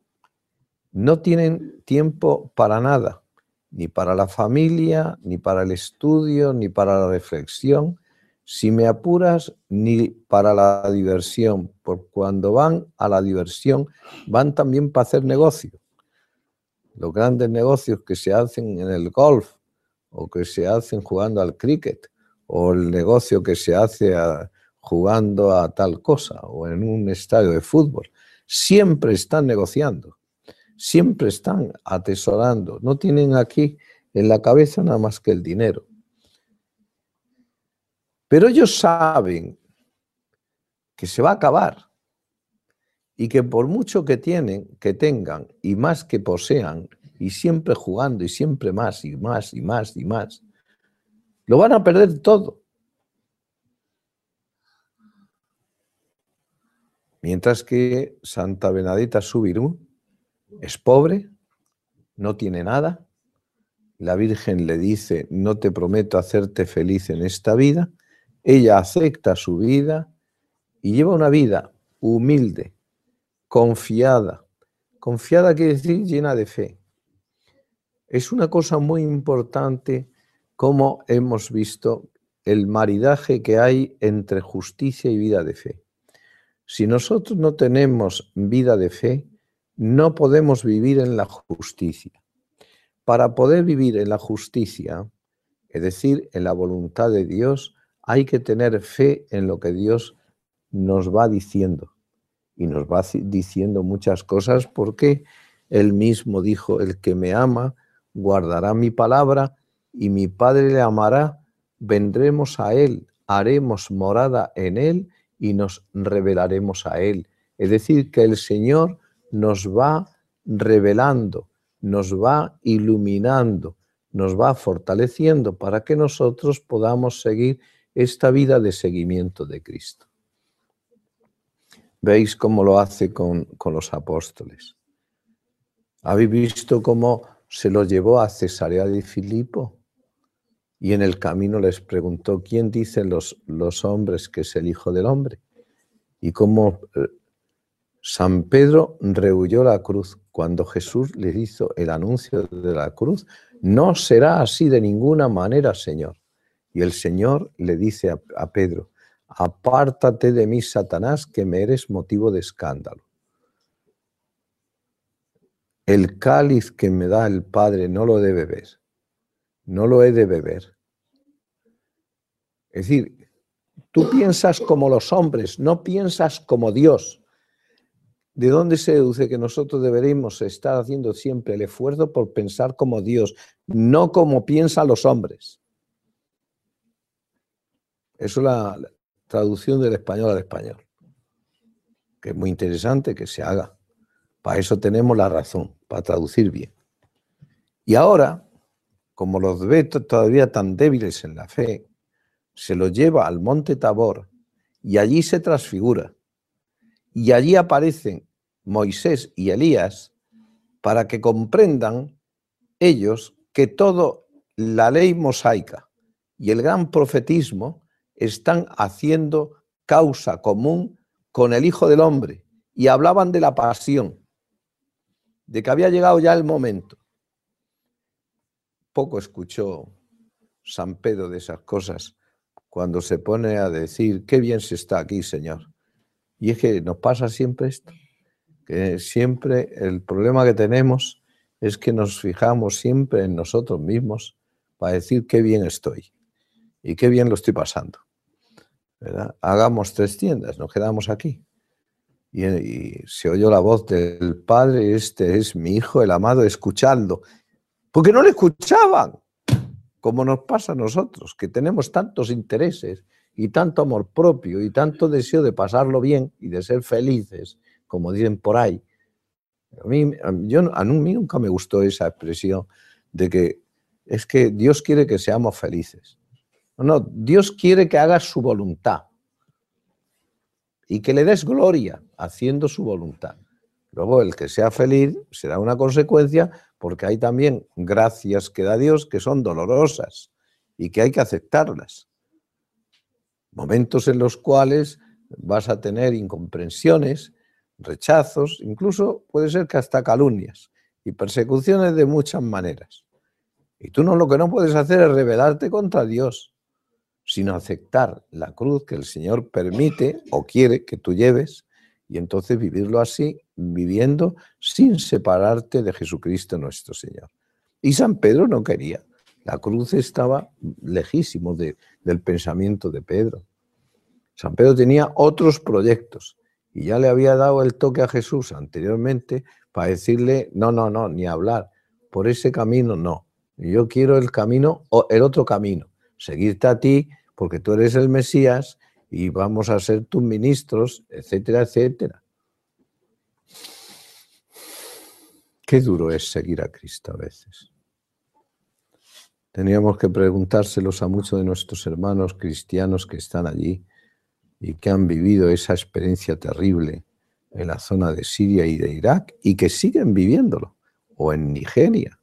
No 0.92 1.20
tienen 1.20 1.84
tiempo 1.86 2.52
para 2.56 2.80
nada, 2.80 3.22
ni 3.70 3.88
para 3.88 4.16
la 4.16 4.28
familia, 4.28 5.16
ni 5.22 5.38
para 5.38 5.62
el 5.62 5.72
estudio, 5.72 6.54
ni 6.54 6.70
para 6.70 7.00
la 7.00 7.08
reflexión, 7.08 8.00
si 8.46 8.72
me 8.72 8.88
apuras, 8.88 9.54
ni 9.70 10.10
para 10.10 10.56
la 10.56 10.90
diversión, 10.90 11.72
porque 11.84 12.08
cuando 12.10 12.52
van 12.52 12.88
a 12.98 13.08
la 13.08 13.22
diversión, 13.22 13.90
van 14.26 14.56
también 14.56 14.92
para 14.92 15.04
hacer 15.04 15.24
negocio. 15.24 15.70
Los 16.96 17.14
grandes 17.14 17.48
negocios 17.48 18.00
que 18.04 18.16
se 18.16 18.34
hacen 18.34 18.80
en 18.80 18.90
el 18.90 19.12
golf 19.12 19.54
o 20.10 20.28
que 20.28 20.46
se 20.46 20.68
hacen 20.68 21.04
jugando 21.04 21.42
al 21.42 21.56
cricket 21.56 22.11
o 22.54 22.74
el 22.74 22.92
negocio 22.92 23.42
que 23.42 23.56
se 23.56 23.74
hace 23.74 24.14
jugando 24.82 25.54
a 25.54 25.74
tal 25.74 26.02
cosa 26.02 26.42
o 26.42 26.68
en 26.68 26.84
un 26.84 27.10
estadio 27.10 27.52
de 27.52 27.62
fútbol. 27.62 28.12
Siempre 28.46 29.14
están 29.14 29.48
negociando, 29.48 30.18
siempre 30.76 31.30
están 31.30 31.72
atesorando, 31.86 32.78
no 32.82 32.98
tienen 32.98 33.36
aquí 33.36 33.78
en 34.14 34.28
la 34.28 34.42
cabeza 34.42 34.84
nada 34.84 34.98
más 34.98 35.22
que 35.22 35.32
el 35.32 35.42
dinero. 35.42 35.88
Pero 38.28 38.50
ellos 38.50 38.78
saben 38.78 39.58
que 40.98 41.08
se 41.08 41.22
va 41.22 41.30
a 41.30 41.34
acabar 41.34 41.90
y 43.16 43.30
que 43.30 43.44
por 43.44 43.68
mucho 43.68 44.04
que 44.04 44.18
tienen, 44.18 44.78
que 44.82 44.94
tengan 44.94 45.48
y 45.62 45.78
más 45.78 46.04
que 46.04 46.20
posean 46.20 46.90
y 47.18 47.30
siempre 47.30 47.76
jugando 47.76 48.26
y 48.26 48.30
siempre 48.30 48.74
más 48.74 49.06
y 49.06 49.16
más 49.16 49.54
y 49.54 49.62
más 49.62 49.96
y 49.96 50.04
más, 50.04 50.44
lo 51.46 51.58
van 51.58 51.74
a 51.74 51.84
perder 51.84 52.20
todo. 52.20 52.62
Mientras 57.22 57.64
que 57.64 58.18
Santa 58.24 58.72
Benedetta 58.72 59.22
Subirú 59.22 59.80
es 60.60 60.78
pobre, 60.78 61.30
no 62.16 62.36
tiene 62.36 62.64
nada, 62.64 63.06
la 64.00 64.16
Virgen 64.16 64.66
le 64.66 64.80
dice, 64.80 65.28
no 65.30 65.60
te 65.60 65.72
prometo 65.72 66.18
hacerte 66.18 66.66
feliz 66.66 67.12
en 67.12 67.22
esta 67.22 67.54
vida, 67.54 67.92
ella 68.44 68.80
acepta 68.80 69.36
su 69.36 69.58
vida 69.58 70.12
y 70.82 70.94
lleva 70.94 71.14
una 71.14 71.30
vida 71.30 71.72
humilde, 72.00 72.74
confiada. 73.48 74.44
Confiada 75.00 75.54
quiere 75.54 75.74
decir 75.74 76.04
llena 76.04 76.34
de 76.34 76.48
fe. 76.48 76.80
Es 78.08 78.32
una 78.32 78.50
cosa 78.50 78.80
muy 78.80 79.04
importante 79.04 80.10
como 80.62 81.04
hemos 81.08 81.50
visto 81.50 82.12
el 82.46 82.68
maridaje 82.68 83.42
que 83.42 83.58
hay 83.58 83.98
entre 84.00 84.42
justicia 84.42 85.10
y 85.10 85.18
vida 85.18 85.44
de 85.44 85.56
fe. 85.56 85.82
Si 86.68 86.86
nosotros 86.86 87.40
no 87.40 87.56
tenemos 87.56 88.32
vida 88.36 88.78
de 88.78 88.92
fe, 88.92 89.28
no 89.76 90.14
podemos 90.14 90.64
vivir 90.64 91.00
en 91.00 91.18
la 91.18 91.26
justicia. 91.26 92.12
Para 93.06 93.34
poder 93.34 93.64
vivir 93.64 93.98
en 93.98 94.10
la 94.10 94.20
justicia, 94.20 95.10
es 95.68 95.82
decir, 95.82 96.30
en 96.32 96.44
la 96.44 96.54
voluntad 96.54 97.10
de 97.10 97.26
Dios, 97.26 97.74
hay 98.04 98.26
que 98.26 98.40
tener 98.40 98.82
fe 98.82 99.26
en 99.32 99.48
lo 99.48 99.60
que 99.60 99.74
Dios 99.74 100.16
nos 100.70 101.10
va 101.10 101.28
diciendo. 101.28 101.94
Y 102.56 102.68
nos 102.68 102.84
va 102.84 103.02
diciendo 103.12 103.82
muchas 103.82 104.24
cosas 104.24 104.68
porque 104.68 105.24
Él 105.72 105.94
mismo 105.94 106.44
dijo, 106.44 106.82
el 106.82 107.00
que 107.00 107.16
me 107.16 107.34
ama 107.34 107.74
guardará 108.14 108.76
mi 108.76 108.92
palabra 108.92 109.56
y 109.94 110.10
mi 110.10 110.28
Padre 110.28 110.70
le 110.70 110.82
amará, 110.82 111.40
vendremos 111.80 112.60
a 112.60 112.74
Él, 112.74 113.08
haremos 113.28 113.92
morada 113.92 114.52
en 114.56 114.78
Él 114.78 115.10
y 115.40 115.54
nos 115.54 115.84
revelaremos 115.94 116.86
a 116.86 117.02
Él. 117.02 117.28
Es 117.58 117.70
decir, 117.70 118.12
que 118.12 118.24
el 118.24 118.38
Señor 118.38 119.00
nos 119.32 119.68
va 119.68 120.10
revelando 120.46 121.52
nos 121.82 122.14
va 122.14 122.60
iluminando, 122.62 123.76
nos 124.12 124.40
va 124.40 124.54
fortaleciendo 124.56 125.58
para 125.58 125.84
que 125.84 125.96
nosotros 125.96 126.60
podamos 126.60 127.22
seguir 127.22 127.60
esta 127.94 128.32
vida 128.32 128.60
de 128.60 128.72
seguimiento 128.72 129.46
de 129.46 129.62
Cristo. 129.62 130.06
Veis 132.00 132.36
cómo 132.36 132.64
lo 132.64 132.80
hace 132.80 133.12
con, 133.12 133.48
los 133.66 133.94
apóstoles. 133.94 134.76
¿Habéis 136.04 136.30
visto 136.30 136.82
cómo 136.82 137.24
se 137.48 137.70
lo 137.70 137.84
llevó 137.84 138.22
a 138.22 138.30
Cesarea 138.30 138.86
de 138.86 139.02
Filipo? 139.02 139.78
Y 140.84 140.94
en 140.94 141.04
el 141.04 141.20
camino 141.20 141.60
les 141.60 141.80
preguntó, 141.80 142.42
¿quién 142.42 142.72
dicen 142.72 143.08
los, 143.10 143.38
los 143.46 143.86
hombres 143.86 144.28
que 144.28 144.42
es 144.42 144.56
el 144.56 144.68
Hijo 144.68 144.92
del 144.92 145.06
Hombre? 145.06 145.40
Y 146.20 146.32
cómo 146.32 146.80
eh, 146.96 147.08
San 148.02 148.44
Pedro 148.44 148.98
rehuyó 149.00 149.64
la 149.64 149.84
cruz 149.84 150.18
cuando 150.32 150.66
Jesús 150.66 151.16
le 151.16 151.30
hizo 151.40 151.70
el 151.76 151.92
anuncio 151.92 152.42
de 152.48 152.74
la 152.74 152.90
cruz. 152.96 153.28
No 153.62 153.94
será 153.94 154.42
así 154.42 154.70
de 154.70 154.82
ninguna 154.82 155.30
manera, 155.30 155.76
Señor. 155.76 156.18
Y 156.74 156.82
el 156.82 156.94
Señor 156.94 157.52
le 157.58 157.78
dice 157.78 158.10
a, 158.36 158.52
Pedro, 158.52 158.90
apártate 159.28 160.32
de 160.32 160.48
mí, 160.48 160.64
Satanás, 160.64 161.28
que 161.28 161.46
me 161.46 161.62
eres 161.62 161.92
motivo 161.92 162.32
de 162.32 162.40
escándalo. 162.40 163.04
El 165.86 166.18
cáliz 166.18 166.72
que 166.72 166.90
me 166.90 167.08
da 167.08 167.28
el 167.28 167.44
Padre 167.44 167.88
no 167.88 168.08
lo 168.08 168.18
debe 168.18 168.46
beber, 168.46 168.80
no 169.66 169.86
lo 169.86 170.04
he 170.04 170.12
de 170.12 170.26
beber. 170.26 170.81
Es 172.72 172.88
decir, 172.88 173.30
tú 173.92 174.10
piensas 174.10 174.60
como 174.60 174.90
los 174.90 175.12
hombres, 175.12 175.60
no 175.60 175.84
piensas 175.84 176.40
como 176.40 176.72
Dios. 176.72 177.22
¿De 178.34 178.50
dónde 178.50 178.78
se 178.78 178.94
deduce 178.94 179.28
que 179.28 179.38
nosotros 179.38 179.84
deberíamos 179.84 180.42
estar 180.42 180.80
haciendo 180.80 181.14
siempre 181.14 181.56
el 181.56 181.62
esfuerzo 181.62 182.14
por 182.14 182.32
pensar 182.32 182.76
como 182.76 183.02
Dios, 183.02 183.36
no 183.68 184.12
como 184.12 184.46
piensan 184.46 184.88
los 184.88 185.06
hombres? 185.06 185.60
Eso 188.18 188.40
es 188.40 188.44
la 188.46 188.80
traducción 189.28 189.82
del 189.82 189.94
español 189.94 190.32
al 190.32 190.38
español, 190.38 190.78
que 192.22 192.30
es 192.30 192.36
muy 192.36 192.50
interesante 192.50 193.16
que 193.16 193.28
se 193.28 193.44
haga. 193.44 193.78
Para 194.42 194.60
eso 194.60 194.80
tenemos 194.80 195.18
la 195.18 195.28
razón, 195.28 195.76
para 195.88 196.02
traducir 196.02 196.52
bien. 196.52 196.74
Y 197.84 197.96
ahora, 197.96 198.48
como 199.14 199.40
los 199.40 199.66
ve 199.66 199.84
todavía 199.84 200.52
tan 200.52 200.78
débiles 200.78 201.24
en 201.26 201.36
la 201.36 201.48
fe, 201.48 201.91
se 202.62 202.76
los 202.76 202.92
lleva 202.92 203.26
al 203.26 203.40
monte 203.40 203.76
Tabor 203.76 204.30
y 204.84 205.00
allí 205.00 205.24
se 205.24 205.40
transfigura 205.40 206.14
y 207.12 207.32
allí 207.32 207.56
aparecen 207.56 208.30
Moisés 208.64 209.34
y 209.36 209.50
Elías 209.50 210.14
para 210.80 211.08
que 211.08 211.20
comprendan 211.20 212.20
ellos 212.78 213.34
que 213.52 213.66
toda 213.66 214.20
la 214.58 214.92
ley 214.92 215.16
mosaica 215.16 215.90
y 216.38 216.52
el 216.52 216.62
gran 216.62 216.92
profetismo 216.92 217.82
están 218.14 218.68
haciendo 218.78 219.64
causa 219.88 220.40
común 220.40 221.00
con 221.32 221.54
el 221.54 221.66
Hijo 221.66 221.90
del 221.90 222.02
Hombre 222.02 222.46
y 222.76 222.90
hablaban 222.90 223.32
de 223.32 223.40
la 223.40 223.56
pasión, 223.56 224.24
de 225.48 225.64
que 225.64 225.70
había 225.72 225.90
llegado 225.90 226.20
ya 226.20 226.32
el 226.34 226.44
momento. 226.44 227.00
Poco 228.94 229.18
escuchó 229.18 229.92
San 230.64 230.94
Pedro 230.98 231.28
de 231.28 231.40
esas 231.40 231.62
cosas 231.62 232.21
cuando 232.72 233.02
se 233.02 233.20
pone 233.20 233.58
a 233.58 233.70
decir, 233.70 234.26
qué 234.26 234.40
bien 234.40 234.62
se 234.62 234.76
está 234.76 235.00
aquí, 235.00 235.24
Señor. 235.24 235.70
Y 236.40 236.52
es 236.52 236.58
que 236.58 236.80
nos 236.80 236.98
pasa 236.98 237.28
siempre 237.28 237.68
esto, 237.68 237.92
que 238.66 238.98
siempre 238.98 239.74
el 239.76 240.02
problema 240.02 240.46
que 240.46 240.54
tenemos 240.54 241.22
es 241.60 241.78
que 241.78 241.92
nos 241.92 242.22
fijamos 242.22 242.78
siempre 242.78 243.26
en 243.26 243.36
nosotros 243.36 243.78
mismos 243.82 244.38
para 244.78 244.94
decir 244.94 245.28
qué 245.28 245.42
bien 245.42 245.66
estoy 245.66 246.14
y 246.82 246.96
qué 246.96 247.10
bien 247.10 247.28
lo 247.28 247.36
estoy 247.36 247.54
pasando. 247.54 248.00
Hagamos 249.42 249.94
tres 249.94 250.18
tiendas, 250.18 250.58
nos 250.58 250.72
quedamos 250.72 251.10
aquí. 251.10 251.44
Y, 252.32 252.46
y, 252.46 253.04
se 253.06 253.30
oyó 253.30 253.50
la 253.50 253.60
voz 253.60 253.86
del 253.86 254.38
Padre, 254.44 254.96
este 254.96 255.38
es 255.38 255.58
mi 255.58 255.76
Hijo, 255.76 256.02
el 256.02 256.12
amado, 256.12 256.46
escuchando. 256.46 257.22
Porque 257.92 258.14
no 258.14 258.24
le 258.24 258.30
escuchaban, 258.30 259.20
como 260.02 260.26
nos 260.26 260.40
pasa 260.40 260.74
a 260.74 260.76
nosotros, 260.76 261.36
que 261.38 261.48
tenemos 261.48 261.92
tantos 261.92 262.32
intereses 262.32 263.06
y 263.36 263.50
tanto 263.50 263.84
amor 263.84 264.10
propio 264.10 264.62
y 264.62 264.72
tanto 264.72 265.08
deseo 265.08 265.44
de 265.44 265.54
pasarlo 265.54 266.02
bien 266.02 266.34
y 266.40 266.50
de 266.50 266.64
ser 266.64 266.84
felices, 266.84 267.60
como 267.88 268.12
dicen 268.12 268.38
por 268.38 268.58
ahí. 268.58 268.84
A 269.82 269.88
mí, 269.88 270.12
yo, 270.48 270.76
a 270.76 270.84
mí 270.84 271.14
nunca 271.14 271.40
me 271.40 271.48
gustó 271.48 271.84
esa 271.84 272.08
expresión 272.08 272.68
de 273.12 273.30
que 273.30 273.62
es 274.06 274.26
que 274.26 274.50
Dios 274.50 274.82
quiere 274.82 275.06
que 275.06 275.20
seamos 275.20 275.58
felices. 275.58 276.18
No, 276.78 276.84
no, 276.84 277.08
Dios 277.12 277.52
quiere 277.52 277.88
que 277.88 278.00
hagas 278.00 278.24
su 278.24 278.42
voluntad 278.42 279.04
y 280.88 281.02
que 281.02 281.14
le 281.14 281.24
des 281.24 281.46
gloria 281.46 282.04
haciendo 282.18 282.68
su 282.68 282.84
voluntad. 282.84 283.38
Luego, 283.92 284.22
el 284.22 284.36
que 284.36 284.48
sea 284.48 284.72
feliz 284.72 285.18
será 285.32 285.60
una 285.60 285.76
consecuencia 285.76 286.52
porque 286.78 287.06
hay 287.06 287.18
también 287.18 287.68
gracias 287.76 288.50
que 288.50 288.64
da 288.64 288.78
Dios 288.78 289.06
que 289.06 289.20
son 289.20 289.44
dolorosas 289.44 290.32
y 290.78 290.90
que 290.90 291.02
hay 291.02 291.12
que 291.12 291.22
aceptarlas 291.22 292.08
momentos 293.52 294.08
en 294.08 294.20
los 294.20 294.38
cuales 294.38 295.00
vas 295.38 295.70
a 295.70 295.80
tener 295.80 296.14
incomprensiones, 296.14 297.34
rechazos, 297.78 298.60
incluso 298.62 299.26
puede 299.30 299.50
ser 299.50 299.68
que 299.68 299.78
hasta 299.78 300.04
calumnias 300.04 300.72
y 301.04 301.12
persecuciones 301.12 301.96
de 301.96 302.06
muchas 302.06 302.42
maneras. 302.42 303.06
Y 303.80 303.92
tú 303.92 304.04
no 304.04 304.16
lo 304.16 304.28
que 304.28 304.38
no 304.38 304.50
puedes 304.50 304.76
hacer 304.76 305.02
es 305.02 305.10
rebelarte 305.10 305.70
contra 305.70 306.06
Dios, 306.06 306.54
sino 307.24 307.56
aceptar 307.56 308.26
la 308.30 308.54
cruz 308.54 308.86
que 308.86 308.96
el 308.96 309.06
Señor 309.06 309.50
permite 309.50 310.22
o 310.32 310.46
quiere 310.46 310.86
que 310.86 310.98
tú 310.98 311.14
lleves 311.14 311.66
y 312.08 312.18
entonces 312.18 312.58
vivirlo 312.58 313.00
así, 313.00 313.42
viviendo 313.62 314.36
sin 314.60 315.00
separarte 315.00 315.84
de 315.84 315.94
Jesucristo 315.94 316.58
nuestro 316.58 316.94
Señor. 316.94 317.30
Y 317.82 317.94
San 317.94 318.18
Pedro 318.18 318.48
no 318.48 318.64
quería. 318.64 319.04
La 319.44 319.58
cruz 319.58 319.94
estaba 319.94 320.50
lejísimo 320.82 321.56
del 321.56 322.22
pensamiento 322.22 322.92
de 322.92 323.02
Pedro. 323.02 323.44
San 324.36 324.56
Pedro 324.56 324.76
tenía 324.76 325.12
otros 325.16 325.60
proyectos 325.60 326.38
y 326.74 326.86
ya 326.86 327.00
le 327.00 327.08
había 327.08 327.36
dado 327.36 327.62
el 327.64 327.76
toque 327.76 328.02
a 328.02 328.08
Jesús 328.08 328.52
anteriormente 328.52 329.44
para 329.72 329.88
decirle, 329.88 330.50
no, 330.54 330.72
no, 330.72 330.90
no, 330.90 331.10
ni 331.10 331.26
hablar, 331.26 331.70
por 332.12 332.28
ese 332.28 332.52
camino 332.52 332.96
no. 332.96 333.26
Yo 333.58 333.88
quiero 333.88 334.18
el 334.18 334.32
camino, 334.32 334.86
o 334.90 335.08
el 335.10 335.22
otro 335.22 335.46
camino, 335.46 335.88
seguirte 336.18 336.68
a 336.68 336.80
ti 336.80 337.10
porque 337.36 337.60
tú 337.60 337.74
eres 337.74 337.96
el 337.96 338.10
Mesías 338.10 338.78
y 339.10 339.30
vamos 339.30 339.70
a 339.70 339.80
ser 339.80 340.06
tus 340.06 340.22
ministros, 340.22 341.04
etcétera, 341.10 341.62
etcétera. 341.62 342.21
Qué 345.72 345.80
duro 345.80 346.12
es 346.12 346.30
seguir 346.30 346.62
a 346.62 346.68
Cristo 346.68 347.14
a 347.14 347.16
veces. 347.16 347.72
Teníamos 349.54 349.98
que 349.98 350.10
preguntárselos 350.10 351.02
a 351.02 351.08
muchos 351.08 351.40
de 351.40 351.46
nuestros 351.46 351.88
hermanos 351.88 352.34
cristianos 352.34 353.08
que 353.08 353.16
están 353.16 353.48
allí 353.48 353.86
y 354.60 354.74
que 354.74 354.90
han 354.90 355.08
vivido 355.08 355.48
esa 355.48 355.72
experiencia 355.72 356.38
terrible 356.38 357.06
en 357.52 357.68
la 357.68 357.80
zona 357.80 358.12
de 358.12 358.26
Siria 358.26 358.66
y 358.66 358.78
de 358.78 358.92
Irak 358.92 359.34
y 359.42 359.56
que 359.56 359.70
siguen 359.70 360.14
viviéndolo, 360.14 360.76
o 361.16 361.32
en 361.32 361.54
Nigeria, 361.54 362.20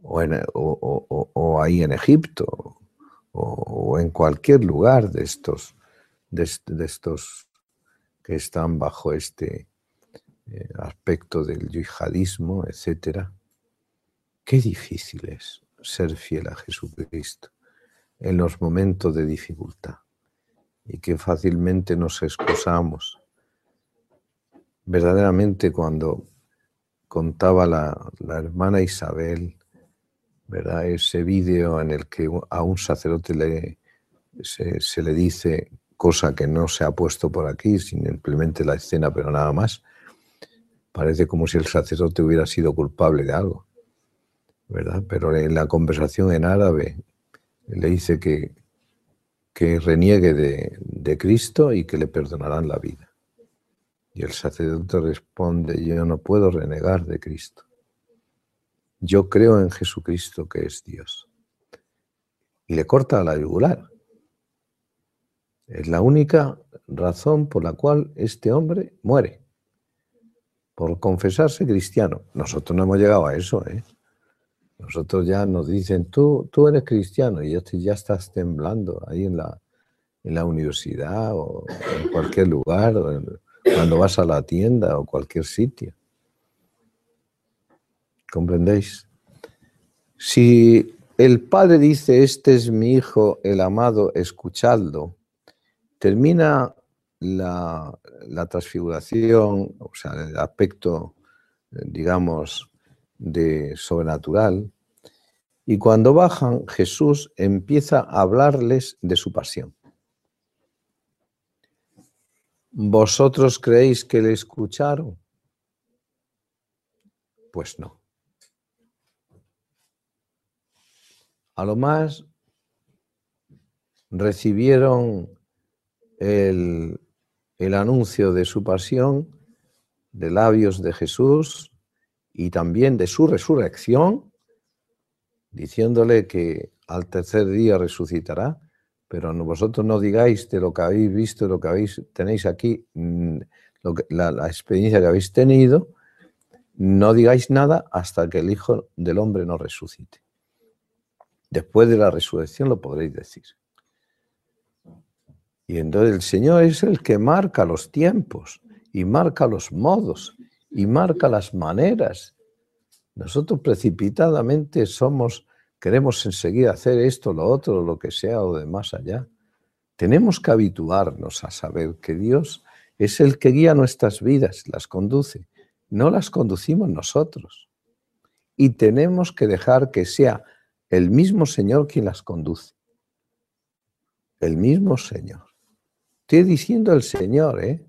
o, 0.00 0.22
en, 0.22 0.40
ahí 1.60 1.82
en 1.82 1.92
Egipto, 1.92 2.78
o, 3.32 3.98
en 3.98 4.08
cualquier 4.08 4.64
lugar 4.64 5.10
de 5.10 5.24
estos, 5.24 5.76
de, 6.30 6.44
estos 6.86 7.48
que 8.24 8.36
están 8.36 8.78
bajo 8.78 9.12
este 9.12 9.68
eh, 10.50 10.68
aspecto 10.78 11.44
del 11.44 11.68
yihadismo, 11.68 12.64
etc. 12.66 13.28
Qué 14.44 14.60
difícil 14.60 15.28
es 15.28 15.62
ser 15.82 16.16
fiel 16.16 16.48
a 16.48 16.56
Jesucristo 16.56 17.48
en 18.18 18.36
los 18.36 18.60
momentos 18.60 19.14
de 19.14 19.26
dificultad 19.26 19.96
y 20.84 20.98
que 20.98 21.16
fácilmente 21.16 21.96
nos 21.96 22.22
excusamos. 22.22 23.18
Verdaderamente 24.84 25.70
cuando 25.70 26.26
contaba 27.06 27.66
la, 27.66 27.96
hermana 28.28 28.80
Isabel, 28.80 29.56
¿verdad? 30.46 30.86
ese 30.86 31.22
vídeo 31.22 31.80
en 31.80 31.90
el 31.90 32.06
que 32.06 32.28
a 32.50 32.62
un 32.62 32.76
sacerdote 32.76 33.34
le, 33.34 33.78
se, 34.42 35.02
le 35.02 35.14
dice 35.14 35.70
cosa 35.96 36.34
que 36.34 36.46
no 36.46 36.66
se 36.68 36.84
ha 36.84 36.90
puesto 36.90 37.30
por 37.30 37.46
aquí, 37.46 37.78
simplemente 37.78 38.64
la 38.64 38.74
escena, 38.74 39.12
pero 39.12 39.30
nada 39.30 39.52
más, 39.52 39.82
parece 40.92 41.26
como 41.26 41.46
si 41.46 41.58
el 41.58 41.66
sacerdote 41.66 42.22
hubiera 42.22 42.46
sido 42.46 42.74
culpable 42.74 43.24
de 43.24 43.32
algo, 43.32 43.66
¿verdad? 44.68 45.02
Pero 45.08 45.34
en 45.36 45.54
la 45.54 45.66
conversación 45.66 46.32
en 46.32 46.44
árabe 46.44 46.96
le 47.66 47.90
dice 47.90 48.18
que 48.18 48.52
que 49.52 49.78
reniegue 49.78 50.32
de, 50.32 51.18
Cristo 51.18 51.72
y 51.72 51.84
que 51.84 51.98
le 51.98 52.06
perdonarán 52.06 52.68
la 52.68 52.78
vida. 52.78 53.10
Y 54.14 54.22
el 54.22 54.32
sacerdote 54.32 55.00
responde, 55.00 55.84
yo 55.84 56.04
no 56.04 56.18
puedo 56.18 56.50
renegar 56.50 57.04
de 57.04 57.18
Cristo. 57.18 57.64
Yo 59.00 59.28
creo 59.28 59.60
en 59.60 59.70
Jesucristo 59.70 60.48
que 60.48 60.60
es 60.60 60.82
Dios. 60.84 61.28
Y 62.66 62.74
le 62.74 62.86
corta 62.86 63.24
la 63.24 63.36
yugular. 63.36 63.88
Es 65.66 65.88
la 65.88 66.00
única 66.00 66.58
razón 66.86 67.48
por 67.48 67.64
la 67.64 67.72
cual 67.72 68.12
este 68.16 68.52
hombre 68.52 68.94
muere. 69.02 69.39
Por 70.80 70.98
confesarse 70.98 71.66
cristiano. 71.66 72.22
Nosotros 72.32 72.74
no 72.74 72.84
hemos 72.84 72.96
llegado 72.96 73.26
a 73.26 73.36
eso, 73.36 73.62
¿eh? 73.68 73.84
Nosotros 74.78 75.26
ya 75.26 75.44
nos 75.44 75.68
dicen, 75.68 76.06
tú, 76.06 76.48
tú 76.50 76.68
eres 76.68 76.84
cristiano 76.84 77.42
y 77.42 77.52
ya 77.82 77.92
estás 77.92 78.32
temblando 78.32 79.04
ahí 79.06 79.26
en 79.26 79.36
la, 79.36 79.60
en 80.24 80.34
la 80.34 80.46
universidad 80.46 81.32
o 81.34 81.66
en 81.68 82.08
cualquier 82.08 82.48
lugar, 82.48 82.94
cuando 83.62 83.98
vas 83.98 84.18
a 84.18 84.24
la 84.24 84.40
tienda 84.40 84.98
o 84.98 85.04
cualquier 85.04 85.44
sitio. 85.44 85.92
¿Comprendéis? 88.32 89.06
Si 90.16 90.96
el 91.18 91.42
padre 91.42 91.76
dice, 91.78 92.22
este 92.22 92.54
es 92.54 92.70
mi 92.70 92.94
hijo, 92.94 93.38
el 93.42 93.60
amado, 93.60 94.14
escuchadlo, 94.14 95.14
termina 95.98 96.74
la, 97.20 97.98
transfiguración, 98.48 99.76
o 99.78 99.90
sea, 99.94 100.12
el 100.12 100.36
aspecto, 100.36 101.14
digamos, 101.70 102.70
de 103.18 103.76
sobrenatural. 103.76 104.72
Y 105.66 105.78
cuando 105.78 106.14
bajan, 106.14 106.66
Jesús 106.66 107.30
empieza 107.36 108.00
a 108.00 108.22
hablarles 108.22 108.98
de 109.02 109.16
su 109.16 109.32
pasión. 109.32 109.74
¿Vosotros 112.72 113.58
creéis 113.58 114.04
que 114.04 114.22
le 114.22 114.32
escucharon? 114.32 115.18
Pues 117.52 117.78
no. 117.78 118.00
A 121.56 121.64
lo 121.64 121.76
más 121.76 122.24
recibieron 124.10 125.28
el, 126.18 126.98
el 127.60 127.74
anuncio 127.74 128.32
de 128.32 128.46
su 128.46 128.64
pasión 128.64 129.28
de 130.12 130.30
labios 130.30 130.80
de 130.80 130.94
Jesús 130.94 131.70
y 132.32 132.48
también 132.50 132.96
de 132.96 133.06
su 133.06 133.26
resurrección, 133.26 134.32
diciéndole 135.50 136.26
que 136.26 136.72
al 136.86 137.06
tercer 137.06 137.46
día 137.46 137.76
resucitará, 137.76 138.58
pero 139.08 139.34
vosotros 139.44 139.84
no 139.84 140.00
digáis 140.00 140.48
de 140.48 140.58
lo 140.58 140.72
que 140.72 140.82
habéis 140.82 141.12
visto, 141.12 141.46
lo 141.48 141.60
que 141.60 141.68
habéis, 141.68 142.02
tenéis 142.14 142.46
aquí, 142.46 142.86
mm, 142.94 143.38
la 144.08 144.46
experiencia 144.46 145.00
que 145.00 145.06
habéis 145.06 145.30
tenido, 145.32 145.88
no 146.76 147.12
digáis 147.12 147.50
nada 147.50 147.84
hasta 147.92 148.28
que 148.30 148.38
el 148.38 148.50
Hijo 148.50 148.88
del 148.96 149.18
Hombre 149.18 149.44
no 149.44 149.58
resucite. 149.58 150.22
Después 151.50 151.90
de 151.90 151.98
la 151.98 152.10
resurrección 152.10 152.70
lo 152.70 152.80
podréis 152.80 153.12
decir. 153.12 153.44
Y 155.70 155.78
entonces 155.78 156.14
el 156.16 156.22
Señor 156.22 156.64
es 156.64 156.82
el 156.82 157.00
que 157.00 157.16
marca 157.16 157.64
los 157.64 157.92
tiempos 157.92 158.60
y 158.92 159.04
marca 159.04 159.46
los 159.46 159.70
modos 159.70 160.36
y 160.68 160.84
marca 160.88 161.28
las 161.28 161.54
maneras. 161.54 162.34
Nosotros 163.14 163.60
precipitadamente 163.60 164.84
somos, 164.84 165.46
queremos 165.78 166.26
enseguida 166.26 166.72
hacer 166.72 166.98
esto, 166.98 167.32
lo 167.32 167.46
otro, 167.46 167.84
lo 167.84 168.00
que 168.00 168.10
sea 168.10 168.42
o 168.42 168.58
de 168.58 168.66
más 168.66 168.94
allá. 168.94 169.28
Tenemos 169.94 170.40
que 170.40 170.50
habituarnos 170.50 171.44
a 171.44 171.52
saber 171.52 172.00
que 172.00 172.16
Dios 172.16 172.64
es 172.98 173.20
el 173.20 173.38
que 173.38 173.50
guía 173.50 173.72
nuestras 173.72 174.22
vidas, 174.22 174.64
las 174.66 174.88
conduce. 174.88 175.46
No 175.88 176.10
las 176.10 176.30
conducimos 176.30 176.88
nosotros. 176.88 177.68
Y 178.56 178.70
tenemos 178.70 179.30
que 179.30 179.46
dejar 179.46 179.92
que 179.92 180.04
sea 180.04 180.42
el 180.88 181.10
mismo 181.10 181.46
Señor 181.46 181.86
quien 181.86 182.06
las 182.06 182.24
conduce. 182.24 182.74
El 184.40 184.56
mismo 184.56 184.96
Señor. 184.96 185.49
Estoy 186.30 186.44
diciendo 186.44 186.92
el 186.92 187.02
Señor, 187.02 187.60
¿eh? 187.64 187.84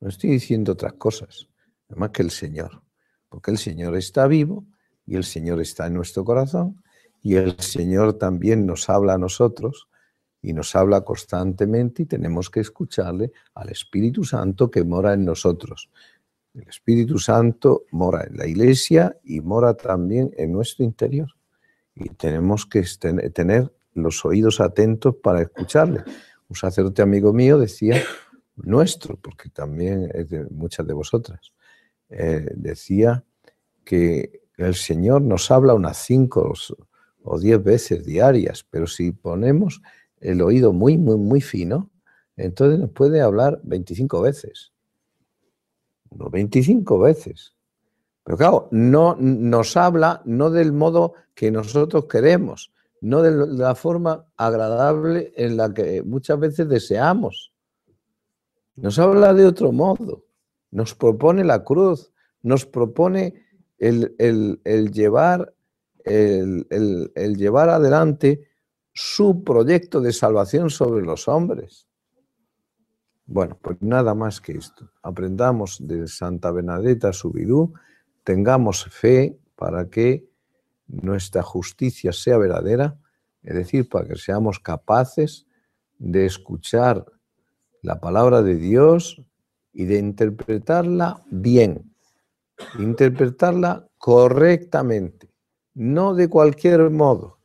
No 0.00 0.08
estoy 0.08 0.30
diciendo 0.30 0.72
otras 0.72 0.94
cosas 0.94 1.46
más 1.94 2.08
que 2.08 2.22
el 2.22 2.30
Señor, 2.30 2.80
porque 3.28 3.50
el 3.50 3.58
Señor 3.58 3.96
está 3.96 4.26
vivo 4.26 4.64
y 5.04 5.16
el 5.16 5.24
Señor 5.24 5.60
está 5.60 5.88
en 5.88 5.92
nuestro 5.92 6.24
corazón 6.24 6.82
y 7.20 7.34
el 7.34 7.60
Señor 7.60 8.14
también 8.14 8.64
nos 8.64 8.88
habla 8.88 9.12
a 9.12 9.18
nosotros 9.18 9.88
y 10.40 10.54
nos 10.54 10.74
habla 10.74 11.02
constantemente 11.02 12.04
y 12.04 12.06
tenemos 12.06 12.48
que 12.48 12.60
escucharle 12.60 13.30
al 13.52 13.68
Espíritu 13.68 14.24
Santo 14.24 14.70
que 14.70 14.84
mora 14.84 15.12
en 15.12 15.26
nosotros. 15.26 15.90
El 16.54 16.66
Espíritu 16.68 17.18
Santo 17.18 17.84
mora 17.90 18.24
en 18.24 18.38
la 18.38 18.46
iglesia 18.46 19.18
y 19.22 19.42
mora 19.42 19.74
también 19.74 20.32
en 20.38 20.50
nuestro 20.50 20.82
interior. 20.82 21.28
Y 21.94 22.08
tenemos 22.08 22.64
que 22.64 22.86
tener 23.34 23.70
los 23.92 24.24
oídos 24.24 24.62
atentos 24.62 25.14
para 25.22 25.42
escucharle. 25.42 26.04
Un 26.52 26.56
sacerdote 26.56 27.00
amigo 27.00 27.32
mío 27.32 27.58
decía, 27.58 28.02
nuestro, 28.56 29.16
porque 29.16 29.48
también 29.48 30.10
es 30.12 30.28
de 30.28 30.44
muchas 30.50 30.86
de 30.86 30.92
vosotras, 30.92 31.54
eh, 32.10 32.46
decía 32.54 33.24
que 33.86 34.42
el 34.58 34.74
Señor 34.74 35.22
nos 35.22 35.50
habla 35.50 35.72
unas 35.72 35.96
cinco 35.96 36.52
o 37.22 37.38
diez 37.38 37.64
veces 37.64 38.04
diarias, 38.04 38.66
pero 38.68 38.86
si 38.86 39.12
ponemos 39.12 39.80
el 40.20 40.42
oído 40.42 40.74
muy, 40.74 40.98
muy, 40.98 41.16
muy 41.16 41.40
fino, 41.40 41.90
entonces 42.36 42.78
nos 42.78 42.90
puede 42.90 43.22
hablar 43.22 43.58
25 43.62 44.20
veces. 44.20 44.74
No 46.10 46.28
25 46.28 46.98
veces. 46.98 47.54
Pero 48.24 48.36
claro, 48.36 48.68
no 48.72 49.16
nos 49.18 49.74
habla 49.78 50.20
no 50.26 50.50
del 50.50 50.74
modo 50.74 51.14
que 51.34 51.50
nosotros 51.50 52.04
queremos, 52.04 52.74
no 53.02 53.22
de 53.22 53.46
la 53.46 53.74
forma 53.74 54.26
agradable 54.36 55.32
en 55.36 55.56
la 55.56 55.72
que 55.72 56.02
muchas 56.02 56.40
veces 56.40 56.68
deseamos. 56.68 57.52
Nos 58.74 58.98
habla 58.98 59.34
de 59.34 59.44
otro 59.44 59.70
modo 59.70 60.24
nos 60.72 60.94
propone 60.94 61.44
la 61.44 61.62
cruz, 61.62 62.12
nos 62.42 62.66
propone 62.66 63.34
el, 63.78 64.16
llevar 64.92 65.54
el, 66.04 66.66
el 67.14 67.36
llevar 67.36 67.68
adelante 67.68 68.48
su 68.92 69.44
proyecto 69.44 70.00
de 70.00 70.12
salvación 70.12 70.70
sobre 70.70 71.04
los 71.04 71.28
hombres. 71.28 71.86
Bueno, 73.26 73.56
pues 73.62 73.80
nada 73.80 74.14
más 74.14 74.40
que 74.40 74.52
esto. 74.52 74.90
Aprendamos 75.02 75.78
de 75.80 76.08
Santa 76.08 76.50
Bernadetta 76.50 77.12
Subirú, 77.12 77.72
tengamos 78.24 78.84
fe 78.86 79.38
para 79.54 79.88
que 79.88 80.28
nuestra 80.92 81.42
justicia 81.42 82.12
sea 82.12 82.38
verdadera, 82.38 82.98
es 83.42 83.54
decir, 83.54 83.88
para 83.88 84.06
que 84.06 84.16
seamos 84.16 84.60
capaces 84.60 85.46
de 85.98 86.26
escuchar 86.26 87.06
la 87.80 88.00
palabra 88.00 88.42
de 88.42 88.56
Dios 88.56 89.20
y 89.72 89.86
de 89.86 89.98
interpretarla 89.98 91.22
bien, 91.30 91.94
interpretarla 92.78 93.88
correctamente, 93.98 95.32
no 95.74 96.14
de 96.14 96.28
cualquier 96.28 96.90
modo, 96.90 97.38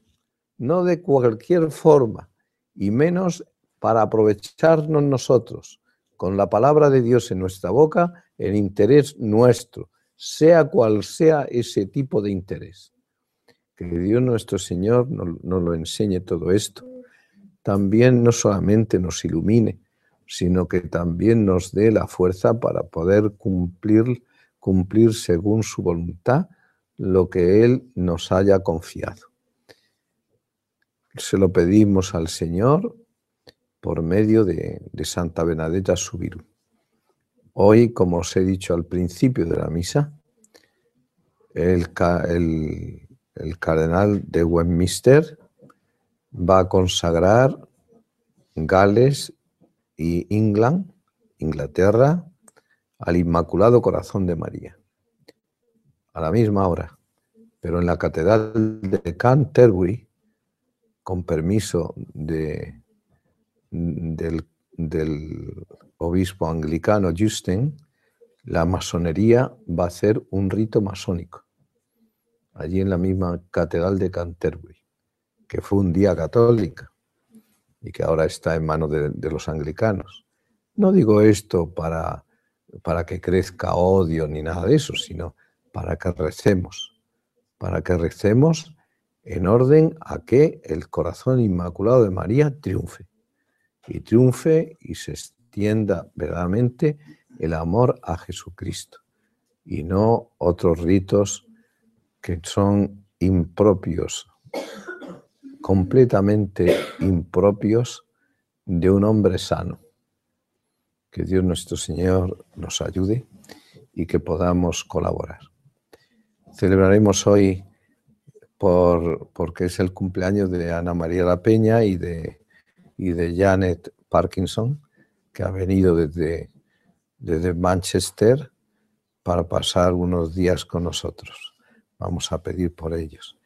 no 0.58 0.84
de 0.84 1.02
cualquier 1.02 1.72
forma, 1.72 2.30
y 2.76 2.92
menos 2.92 3.44
para 3.80 4.02
aprovecharnos 4.02 5.04
nosotros 5.04 5.82
con 6.18 6.36
la 6.36 6.50
palabra 6.50 6.90
de 6.90 7.02
Dios 7.02 7.32
en 7.32 7.40
nuestra 7.40 7.70
boca 7.70 8.26
el 8.38 8.56
interés 8.56 9.18
nuestro, 9.18 9.90
sea 10.16 10.66
cual 10.66 11.04
sea 11.04 11.44
ese 11.44 11.86
tipo 11.86 12.22
de 12.22 12.32
interés. 12.32 12.92
Que 13.78 13.86
Dios 13.86 14.24
nuestro 14.24 14.58
Señor 14.58 15.10
nos, 15.12 15.38
lo 15.44 15.74
enseñe 15.76 16.20
todo 16.20 16.52
esto. 16.52 16.84
También 17.62 18.24
no 18.24 18.32
solamente 18.32 19.00
nos 19.00 19.24
ilumine, 19.24 19.80
sino 20.26 20.68
que 20.68 20.82
también 20.82 21.46
nos 21.46 21.72
dé 21.72 21.92
la 21.92 22.08
fuerza 22.08 22.60
para 22.60 22.84
poder 22.84 23.34
cumplir, 23.38 24.24
cumplir 24.60 25.14
según 25.14 25.62
su 25.62 25.84
voluntad 25.84 26.48
lo 26.98 27.30
que 27.30 27.64
Él 27.64 27.92
nos 27.94 28.32
haya 28.32 28.60
confiado. 28.60 29.28
Se 31.16 31.38
lo 31.38 31.52
pedimos 31.52 32.16
al 32.16 32.30
Señor 32.30 32.96
por 33.80 34.02
medio 34.02 34.44
de, 34.44 34.82
Santa 35.04 35.44
Benedetta 35.44 35.96
Subiru. 35.96 36.44
Hoy, 37.54 37.94
como 37.94 38.18
os 38.18 38.36
he 38.36 38.42
dicho 38.42 38.74
al 38.74 38.86
principio 38.86 39.46
de 39.46 39.56
la 39.56 39.68
misa, 39.70 40.20
el, 41.54 43.07
cardenal 43.60 44.24
de 44.28 44.44
Westminster 44.44 45.38
va 46.34 46.60
a 46.60 46.70
consagrar 46.70 47.58
Gales 48.56 49.34
y 49.96 50.28
England, 50.36 50.92
Inglaterra, 51.38 52.26
al 53.00 53.18
Inmaculado 53.18 53.82
Corazón 53.82 54.26
de 54.26 54.36
María, 54.36 54.78
a 56.14 56.22
la 56.22 56.32
misma 56.32 56.68
hora, 56.68 56.98
pero 57.60 57.80
en 57.80 57.86
la 57.86 57.98
Catedral 57.98 58.82
de 58.82 59.18
Canterbury, 59.18 60.08
con 61.04 61.24
permiso 61.24 61.94
de 62.14 62.82
del, 63.72 64.46
obispo 65.98 66.48
anglicano 66.48 67.10
Justin, 67.18 67.76
la 68.44 68.66
masonería 68.66 69.52
va 69.68 69.86
a 69.86 69.88
hacer 69.88 70.22
un 70.30 70.50
rito 70.50 70.80
masónico, 70.80 71.46
allí 72.58 72.82
en 72.82 72.90
la 72.90 72.98
misma 72.98 73.42
catedral 73.52 74.00
de 74.00 74.12
Canterbury, 74.12 74.84
que 75.48 75.62
fue 75.62 75.80
un 75.80 75.94
día 75.94 76.16
católica 76.16 76.92
y 77.82 77.92
que 77.92 78.04
ahora 78.04 78.26
está 78.26 78.56
en 78.56 78.66
manos 78.66 78.90
de, 78.92 79.30
los 79.30 79.48
anglicanos. 79.48 80.26
No 80.76 80.92
digo 80.92 81.22
esto 81.22 81.74
para, 81.74 82.26
para 82.84 83.06
que 83.06 83.22
crezca 83.22 83.76
odio 83.76 84.28
ni 84.28 84.42
nada 84.42 84.66
de 84.66 84.76
eso, 84.76 84.94
sino 84.96 85.36
para 85.72 85.96
que 85.98 86.12
recemos, 86.12 87.00
para 87.58 87.82
que 87.82 87.98
recemos 87.98 88.76
en 89.24 89.48
orden 89.48 89.96
a 90.02 90.20
que 90.20 90.62
el 90.64 90.90
corazón 90.90 91.40
inmaculado 91.40 92.04
de 92.04 92.10
María 92.10 92.60
triunfe 92.60 93.08
y 93.88 94.02
triunfe 94.02 94.78
y 94.80 94.96
se 94.96 95.12
extienda 95.12 96.10
verdaderamente 96.16 96.98
el 97.40 97.54
amor 97.54 98.00
a 98.04 98.18
Jesucristo 98.18 99.00
y 99.66 99.84
no 99.84 100.32
otros 100.38 100.80
ritos 100.80 101.47
que 102.28 102.42
son 102.44 103.06
impropios, 103.20 104.28
completamente 105.62 106.76
impropios 107.00 108.04
de 108.66 108.92
un 108.92 109.06
hombre 109.06 109.38
sano. 109.38 109.80
Que 111.10 111.24
Dios 111.24 111.42
nuestro 111.42 111.78
Señor 111.78 112.46
nos 112.58 112.82
ayude 112.82 113.26
y 113.94 114.06
que 114.06 114.20
podamos 114.20 114.84
colaborar. 114.84 115.40
Celebraremos 116.54 117.26
hoy 117.28 117.64
por, 118.58 119.30
porque 119.32 119.64
es 119.64 119.80
el 119.80 119.94
cumpleaños 119.94 120.52
de 120.52 120.74
Ana 120.74 120.94
María 120.94 121.24
La 121.24 121.42
Peña 121.42 121.86
y 121.86 121.96
de 121.96 122.42
y 122.98 123.14
de 123.14 123.38
Janet 123.38 123.94
Parkinson, 124.10 124.82
que 125.32 125.44
ha 125.44 125.52
venido 125.52 125.96
desde, 125.96 126.52
desde 127.20 127.54
Manchester 127.54 128.52
para 129.24 129.48
pasar 129.48 129.94
unos 129.94 130.36
días 130.36 130.66
con 130.66 130.84
nosotros. 130.84 131.57
Vamos 132.00 132.32
a 132.32 132.42
pedir 132.42 132.74
por 132.74 132.94
ellos. 132.94 133.38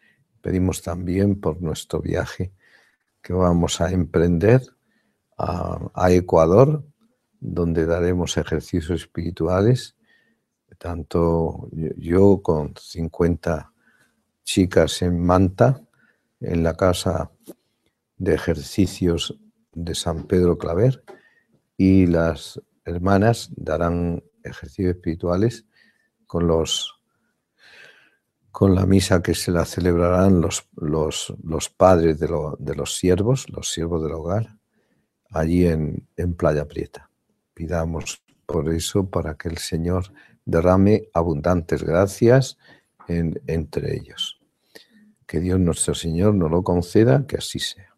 Pedimos 0.42 0.82
también 0.82 1.40
por 1.40 1.62
nuestro 1.62 2.02
viaje 2.02 2.52
que 3.22 3.34
vamos 3.34 3.80
a 3.82 3.92
emprender 3.92 4.62
a, 5.38 6.12
Ecuador, 6.12 6.84
donde 7.40 7.86
daremos 7.86 8.38
ejercicios 8.38 9.02
espirituales, 9.02 9.96
tanto 10.78 11.70
yo 11.98 12.42
con 12.42 12.76
50 12.76 13.72
chicas 14.44 15.02
en 15.02 15.20
Manta, 15.20 15.82
en 16.40 16.64
la 16.64 16.76
casa 16.76 17.32
de 18.18 18.36
ejercicios 18.36 19.40
de 19.74 19.96
San 19.96 20.26
Pedro 20.26 20.58
Claver 20.58 21.04
y 21.78 22.06
las 22.06 22.62
hermanas 22.86 23.50
darán 23.56 24.24
ejercicios 24.44 24.96
espirituales 24.96 25.66
con 26.28 26.48
los 26.48 27.01
con 28.52 28.76
la 28.76 28.86
misa 28.86 29.22
que 29.22 29.34
se 29.34 29.52
la 29.52 29.66
celebrarán 29.66 30.42
los, 30.42 30.68
los, 30.76 31.34
los 31.44 31.70
padres 31.70 32.20
de, 32.20 32.28
de, 32.60 32.76
los 32.76 32.98
siervos, 32.98 33.50
los 33.50 33.72
siervos 33.72 34.04
del 34.04 34.14
hogar, 34.14 34.58
allí 35.30 35.66
en, 35.68 36.08
en 36.18 36.34
Playa 36.34 36.68
Prieta. 36.68 37.10
Pidamos 37.54 38.22
por 38.46 38.74
eso 38.74 39.10
para 39.10 39.36
que 39.36 39.48
el 39.48 39.58
Señor 39.58 40.12
derrame 40.46 41.08
abundantes 41.14 41.84
gracias 41.84 42.58
en, 43.08 43.42
entre 43.48 43.96
ellos. 43.96 44.40
Que 45.26 45.40
Dios 45.40 45.60
nuestro 45.60 45.96
Señor 45.96 46.36
nos 46.36 46.52
lo 46.52 46.64
conceda, 46.64 47.26
que 47.26 47.38
así 47.38 47.60
sea. 47.60 47.91